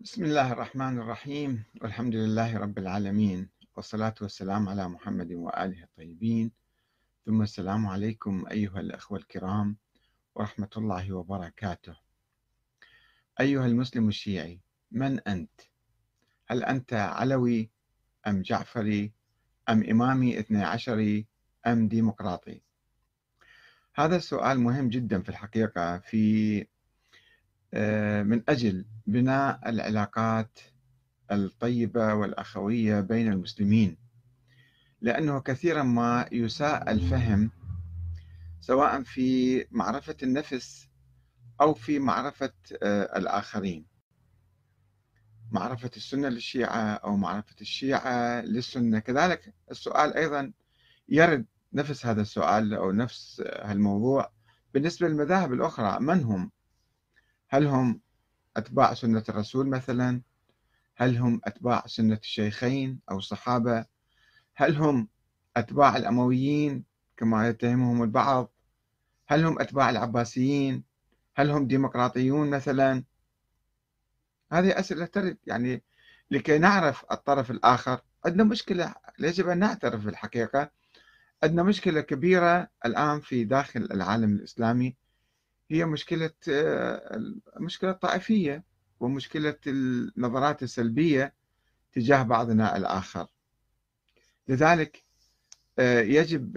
بسم 0.00 0.24
الله 0.24 0.52
الرحمن 0.52 0.98
الرحيم 0.98 1.64
والحمد 1.82 2.14
لله 2.14 2.58
رب 2.58 2.78
العالمين 2.78 3.48
والصلاة 3.76 4.14
والسلام 4.20 4.68
على 4.68 4.88
محمد 4.88 5.32
وآله 5.32 5.82
الطيبين 5.82 6.52
ثم 7.26 7.42
السلام 7.42 7.86
عليكم 7.86 8.44
أيها 8.50 8.80
الأخوة 8.80 9.18
الكرام 9.18 9.76
ورحمة 10.34 10.70
الله 10.76 11.12
وبركاته 11.12 11.96
أيها 13.40 13.66
المسلم 13.66 14.08
الشيعي 14.08 14.60
من 14.90 15.20
أنت؟ 15.20 15.60
هل 16.48 16.64
أنت 16.64 16.92
علوي 16.92 17.70
أم 18.26 18.42
جعفري 18.42 19.12
أم 19.68 19.82
إمامي 19.90 20.38
اثني 20.40 20.64
عشري 20.64 21.26
أم 21.66 21.88
ديمقراطي؟ 21.88 22.62
هذا 23.94 24.16
السؤال 24.16 24.60
مهم 24.60 24.88
جدا 24.88 25.22
في 25.22 25.28
الحقيقة 25.28 25.98
في 25.98 26.66
من 28.22 28.42
أجل 28.48 28.84
بناء 29.06 29.70
العلاقات 29.70 30.58
الطيبة 31.32 32.14
والأخوية 32.14 33.00
بين 33.00 33.32
المسلمين 33.32 33.96
لأنه 35.00 35.40
كثيرا 35.40 35.82
ما 35.82 36.28
يساء 36.32 36.90
الفهم 36.90 37.50
سواء 38.60 39.02
في 39.02 39.66
معرفة 39.70 40.16
النفس 40.22 40.88
أو 41.60 41.74
في 41.74 41.98
معرفة 41.98 42.52
آه، 42.82 43.18
الآخرين. 43.18 43.86
معرفة 45.50 45.90
السنة 45.96 46.28
للشيعة 46.28 46.94
أو 46.94 47.16
معرفة 47.16 47.56
الشيعة 47.60 48.40
للسنة. 48.40 48.98
كذلك 48.98 49.54
السؤال 49.70 50.14
أيضا 50.14 50.52
يرد 51.08 51.46
نفس 51.72 52.06
هذا 52.06 52.22
السؤال 52.22 52.74
أو 52.74 52.92
نفس 52.92 53.42
هالموضوع 53.46 54.32
بالنسبة 54.74 55.08
للمذاهب 55.08 55.52
الأخرى. 55.52 56.00
من 56.00 56.22
هم؟ 56.24 56.50
هل 57.52 57.66
هم 57.66 58.00
أتباع 58.56 58.94
سنة 58.94 59.24
الرسول 59.28 59.68
مثلا؟ 59.68 60.20
هل 60.96 61.16
هم 61.16 61.40
أتباع 61.44 61.84
سنة 61.86 62.18
الشيخين 62.22 63.00
أو 63.10 63.18
الصحابة؟ 63.18 63.84
هل 64.54 64.76
هم 64.76 65.08
أتباع 65.56 65.96
الأمويين 65.96 66.84
كما 67.16 67.48
يتهمهم 67.48 68.02
البعض؟ 68.02 68.52
هل 69.28 69.44
هم 69.44 69.60
أتباع 69.60 69.90
العباسيين؟ 69.90 70.84
هل 71.34 71.50
هم 71.50 71.66
ديمقراطيون 71.66 72.50
مثلا؟ 72.50 73.04
هذه 74.52 74.78
أسئلة 74.78 75.04
ترد 75.04 75.38
يعني 75.46 75.82
لكي 76.30 76.58
نعرف 76.58 77.04
الطرف 77.12 77.50
الآخر 77.50 78.00
عندنا 78.24 78.44
مشكلة 78.44 78.94
يجب 79.18 79.48
أن 79.48 79.58
نعترف 79.58 80.04
بالحقيقة؟ 80.04 80.70
عندنا 81.42 81.62
مشكلة 81.62 82.00
كبيرة 82.00 82.68
الآن 82.86 83.20
في 83.20 83.44
داخل 83.44 83.88
العالم 83.90 84.34
الإسلامي. 84.34 84.96
هي 85.70 85.84
مشكلة 85.84 86.30
مشكلة 87.56 87.92
طائفية 87.92 88.64
ومشكلة 89.00 89.56
النظرات 89.66 90.62
السلبية 90.62 91.34
تجاه 91.92 92.22
بعضنا 92.22 92.76
الآخر. 92.76 93.26
لذلك 94.48 95.04
يجب 95.78 96.52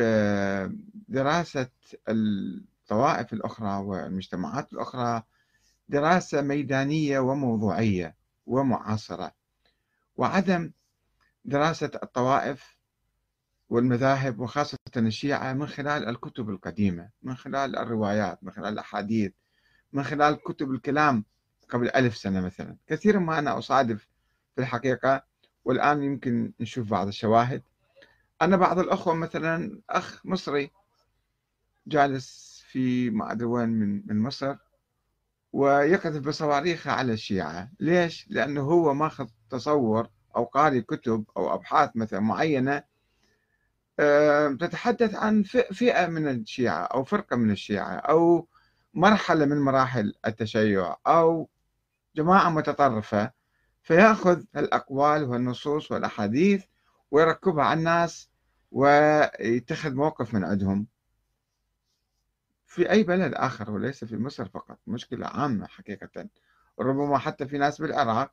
دراسة 1.08 1.70
الطوائف 2.10 3.34
الأخرى 3.34 3.78
والمجتمعات 3.78 4.74
الأخرى 4.74 5.24
دراسة 5.90 6.42
ميدانية 6.42 7.20
وموضوعية 7.20 8.16
ومعاصرة. 8.46 9.32
وعدم 10.18 10.72
دراسة 11.46 11.92
الطوائف 12.04 12.78
والمذاهب 13.70 14.40
وخاصة 14.40 14.78
الشيعة 14.98 15.54
من 15.54 15.68
خلال 15.68 16.10
الكتب 16.10 16.50
القديمة 16.50 17.10
من 17.24 17.36
خلال 17.36 17.76
الروايات 17.76 18.44
من 18.44 18.52
خلال 18.52 18.74
الأحاديث 18.74 19.32
من 19.94 20.04
خلال 20.04 20.44
كتب 20.44 20.72
الكلام 20.72 21.26
قبل 21.70 21.90
ألف 21.90 22.18
سنة 22.18 22.42
مثلا. 22.42 22.78
كثيرا 22.88 23.20
ما 23.20 23.40
أنا 23.40 23.58
أصادف 23.58 24.08
في 24.56 24.62
الحقيقة 24.62 25.24
والآن 25.66 26.04
يمكن 26.04 26.54
نشوف 26.60 26.90
بعض 26.90 27.08
الشواهد. 27.08 27.64
أنا 28.42 28.58
بعض 28.58 28.80
الأخوة 28.80 29.14
مثلا 29.16 29.82
أخ 29.90 30.22
مصري 30.26 30.72
جالس 31.88 32.60
في 32.68 33.10
ما 33.10 33.32
أدري 33.32 33.46
وين 33.46 33.70
من 33.70 34.08
من 34.08 34.20
مصر 34.20 34.56
ويقذف 35.54 36.28
بصواريخه 36.28 36.92
على 36.92 37.14
الشيعة. 37.14 37.72
ليش؟ 37.80 38.28
لأنه 38.30 38.62
هو 38.62 38.94
ماخذ 38.94 39.28
تصور 39.50 40.10
أو 40.36 40.44
قاري 40.44 40.82
كتب 40.82 41.26
أو 41.38 41.54
أبحاث 41.54 41.90
مثلا 41.96 42.20
معينة 42.20 42.84
تتحدث 44.60 45.16
عن 45.16 45.44
فئة 45.72 46.08
من 46.08 46.28
الشيعة 46.28 46.84
أو 46.84 47.04
فرقة 47.04 47.36
من 47.36 47.52
الشيعة 47.52 47.96
أو 47.96 48.48
مرحلة 48.94 49.46
من 49.46 49.62
مراحل 49.62 50.14
التشيع 50.28 50.98
أو 51.08 51.50
جماعة 52.16 52.50
متطرفة 52.50 53.32
فيأخذ 53.84 54.44
الأقوال 54.58 55.24
والنصوص 55.24 55.92
والأحاديث 55.92 56.66
ويركبها 57.12 57.64
على 57.64 57.80
الناس 57.80 58.30
ويتخذ 58.72 59.94
موقف 59.94 60.34
من 60.34 60.44
عندهم. 60.44 60.88
في 62.66 62.92
أي 62.92 63.04
بلد 63.04 63.34
آخر 63.34 63.72
وليس 63.72 64.06
في 64.06 64.18
مصر 64.18 64.46
فقط 64.46 64.80
مشكلة 64.88 65.28
عامة 65.28 65.68
حقيقة. 65.68 66.30
ربما 66.80 67.18
حتى 67.18 67.48
في 67.48 67.58
ناس 67.58 67.82
بالعراق 67.82 68.32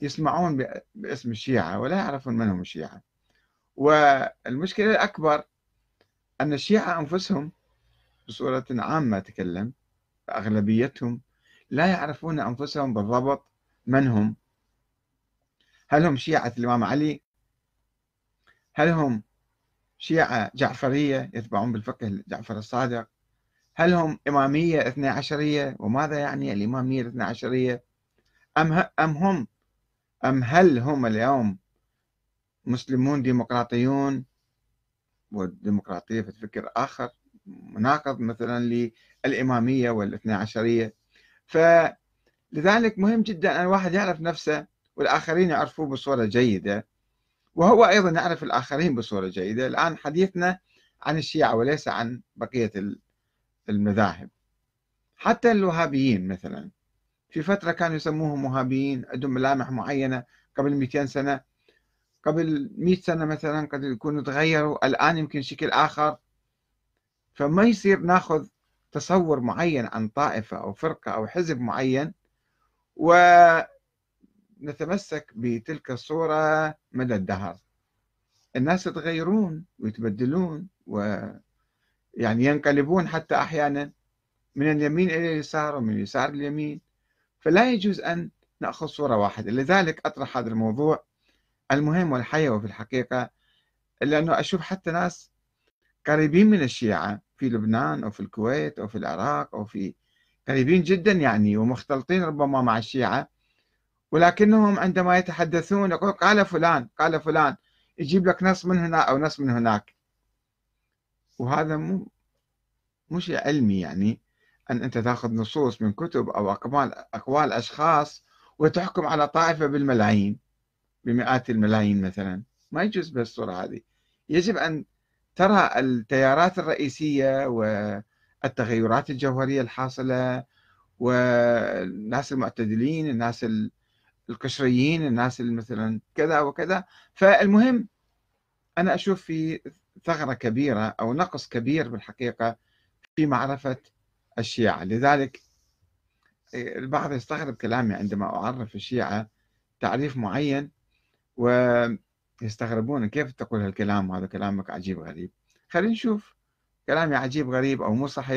يسمعون 0.00 0.64
باسم 0.94 1.30
الشيعة 1.30 1.80
ولا 1.80 1.96
يعرفون 1.96 2.34
من 2.34 2.48
هم 2.48 2.60
الشيعة. 2.60 3.02
والمشكلة 3.78 4.90
الأكبر 4.90 5.44
أن 6.40 6.52
الشيعة 6.52 7.00
أنفسهم 7.00 7.52
بصورة 8.28 8.66
عامة 8.70 9.18
أتكلم 9.18 9.72
أغلبيتهم 10.30 11.20
لا 11.70 11.86
يعرفون 11.86 12.40
أنفسهم 12.40 12.94
بالضبط 12.94 13.46
من 13.86 14.06
هم. 14.06 14.36
هل 15.88 16.06
هم 16.06 16.16
شيعة 16.16 16.54
الإمام 16.58 16.84
علي؟ 16.84 17.22
هل 18.74 18.88
هم 18.88 19.22
شيعة 19.98 20.50
جعفرية 20.54 21.30
يتبعون 21.34 21.72
بالفقه 21.72 22.22
جعفر 22.28 22.58
الصادق؟ 22.58 23.08
هل 23.74 23.94
هم 23.94 24.18
إمامية 24.28 24.88
اثنى 24.88 25.08
عشرية؟ 25.08 25.76
وماذا 25.78 26.18
يعني 26.18 26.52
الإمامية 26.52 27.02
الاثنى 27.02 27.24
عشرية؟ 27.24 27.84
أم, 28.58 28.72
أم 28.98 29.16
هم 29.16 29.46
أم 30.24 30.44
هل 30.44 30.78
هم 30.78 31.06
اليوم 31.06 31.58
مسلمون 32.68 33.22
ديمقراطيون 33.22 34.24
والديمقراطية 35.32 36.20
في 36.20 36.32
فكر 36.32 36.70
آخر 36.76 37.08
مناقض 37.46 38.20
مثلا 38.20 38.90
للإمامية 39.24 39.90
والإثنى 39.90 40.32
عشرية. 40.32 40.94
فلذلك 41.46 42.98
مهم 42.98 43.22
جدا 43.22 43.56
أن 43.56 43.60
الواحد 43.62 43.94
يعرف 43.94 44.20
نفسه 44.20 44.66
والآخرين 44.96 45.50
يعرفوه 45.50 45.86
بصورة 45.86 46.24
جيدة. 46.24 46.86
وهو 47.54 47.84
أيضا 47.84 48.10
يعرف 48.10 48.42
الآخرين 48.42 48.94
بصورة 48.94 49.28
جيدة. 49.28 49.66
الآن 49.66 49.96
حديثنا 49.96 50.58
عن 51.02 51.18
الشيعة 51.18 51.54
وليس 51.54 51.88
عن 51.88 52.20
بقية 52.36 52.72
المذاهب. 53.68 54.30
حتى 55.16 55.52
الوهابيين 55.52 56.28
مثلا 56.28 56.70
في 57.30 57.42
فترة 57.42 57.72
كانوا 57.72 57.96
يسموهم 57.96 58.44
وهابيين 58.44 59.04
عندهم 59.08 59.30
ملامح 59.30 59.70
معينة 59.70 60.24
قبل 60.56 60.74
200 60.74 61.06
سنة. 61.06 61.40
قبل 62.28 62.70
100 62.76 62.96
سنة 62.96 63.24
مثلا 63.24 63.66
قد 63.66 63.84
يكونوا 63.84 64.22
تغيروا 64.22 64.86
الآن 64.86 65.18
يمكن 65.18 65.42
شكل 65.42 65.70
آخر. 65.70 66.16
فما 67.34 67.62
يصير 67.62 68.00
ناخذ 68.00 68.46
تصور 68.92 69.40
معين 69.40 69.86
عن 69.86 70.08
طائفة 70.08 70.56
أو 70.56 70.72
فرقة 70.72 71.10
أو 71.10 71.26
حزب 71.26 71.60
معين 71.60 72.14
ونتمسك 72.96 73.66
بتلك 75.36 75.90
الصورة 75.90 76.74
مدى 76.92 77.14
الدهر. 77.14 77.56
الناس 78.56 78.86
يتغيرون 78.86 79.64
ويتبدلون 79.78 80.68
ويعني 80.86 82.44
ينقلبون 82.44 83.08
حتى 83.08 83.34
أحيانا 83.34 83.90
من 84.54 84.72
اليمين 84.72 85.10
إلى 85.10 85.32
اليسار 85.32 85.76
ومن 85.76 85.92
اليسار 85.92 86.28
اليمين 86.28 86.80
فلا 87.40 87.72
يجوز 87.72 88.00
أن 88.00 88.30
نأخذ 88.60 88.86
صورة 88.86 89.16
واحدة. 89.16 89.50
لذلك 89.50 90.00
أطرح 90.06 90.36
هذا 90.36 90.48
الموضوع 90.48 91.04
المهم 91.72 92.12
والحيوي 92.12 92.60
في 92.60 92.66
الحقيقة 92.66 93.30
لأنه 94.02 94.40
أشوف 94.40 94.60
حتى 94.60 94.90
ناس 94.90 95.30
قريبين 96.06 96.46
من 96.46 96.62
الشيعة 96.62 97.20
في 97.36 97.48
لبنان 97.48 98.04
أو 98.04 98.10
في 98.10 98.20
الكويت 98.20 98.78
أو 98.78 98.88
في 98.88 98.98
العراق 98.98 99.54
أو 99.54 99.64
في 99.64 99.94
قريبين 100.48 100.82
جدا 100.82 101.12
يعني 101.12 101.56
ومختلطين 101.56 102.22
ربما 102.22 102.62
مع 102.62 102.78
الشيعة 102.78 103.28
ولكنهم 104.12 104.78
عندما 104.78 105.18
يتحدثون 105.18 105.90
يقول 105.90 106.12
قال 106.12 106.46
فلان 106.46 106.88
قال 106.98 107.20
فلان 107.20 107.56
يجيب 107.98 108.26
لك 108.26 108.42
نص 108.42 108.64
من 108.66 108.78
هنا 108.78 108.98
أو 109.00 109.18
نص 109.18 109.40
من 109.40 109.50
هناك. 109.50 109.94
وهذا 111.38 111.76
مو 111.76 112.08
مو 113.10 113.20
شيء 113.20 113.46
علمي 113.46 113.80
يعني 113.80 114.20
أن 114.70 114.82
أنت 114.82 114.98
تأخذ 114.98 115.32
نصوص 115.32 115.82
من 115.82 115.92
كتب 115.92 116.28
أو 116.28 116.52
أقوال 116.52 116.94
أقوال 117.14 117.52
أشخاص 117.52 118.24
وتحكم 118.58 119.06
على 119.06 119.28
طائفة 119.28 119.66
بالملايين. 119.66 120.38
بمئات 121.04 121.50
الملايين 121.50 122.02
مثلا. 122.02 122.42
ما 122.72 122.82
يجوز 122.82 123.08
بالصورة 123.08 123.64
هذه. 123.64 123.80
يجب 124.28 124.56
أن 124.56 124.84
ترى 125.36 125.70
التيارات 125.76 126.58
الرئيسية 126.58 127.46
والتغيرات 127.46 129.10
الجوهرية 129.10 129.60
الحاصلة 129.60 130.44
والناس 130.98 132.32
المعتدلين 132.32 133.10
الناس 133.10 133.46
القشريين 134.30 135.06
الناس 135.06 135.40
مثلا 135.40 136.00
كذا 136.14 136.40
وكذا. 136.40 136.84
فالمهم 137.14 137.88
أنا 138.78 138.94
أشوف 138.94 139.22
في 139.22 139.60
ثغرة 140.04 140.34
كبيرة 140.34 140.94
أو 141.00 141.14
نقص 141.14 141.48
كبير 141.48 141.88
بالحقيقة 141.88 142.56
في 143.16 143.26
معرفة 143.26 143.76
الشيعة. 144.38 144.84
لذلك 144.84 145.40
البعض 146.54 147.12
يستغرب 147.12 147.54
كلامي 147.54 147.94
عندما 147.94 148.26
أعرف 148.26 148.74
الشيعة 148.74 149.28
تعريف 149.80 150.16
معين 150.16 150.77
ويستغربون 151.38 153.06
كيف 153.06 153.32
تقول 153.32 153.60
هالكلام 153.60 154.12
هذا 154.12 154.26
كلامك 154.26 154.70
عجيب 154.70 154.98
غريب. 154.98 155.30
خلينا 155.68 155.92
نشوف 155.92 156.36
كلامي 156.86 157.16
عجيب 157.16 157.50
غريب 157.50 157.82
أو 157.82 157.94
مو 157.94 158.06
صحيح. 158.06 158.26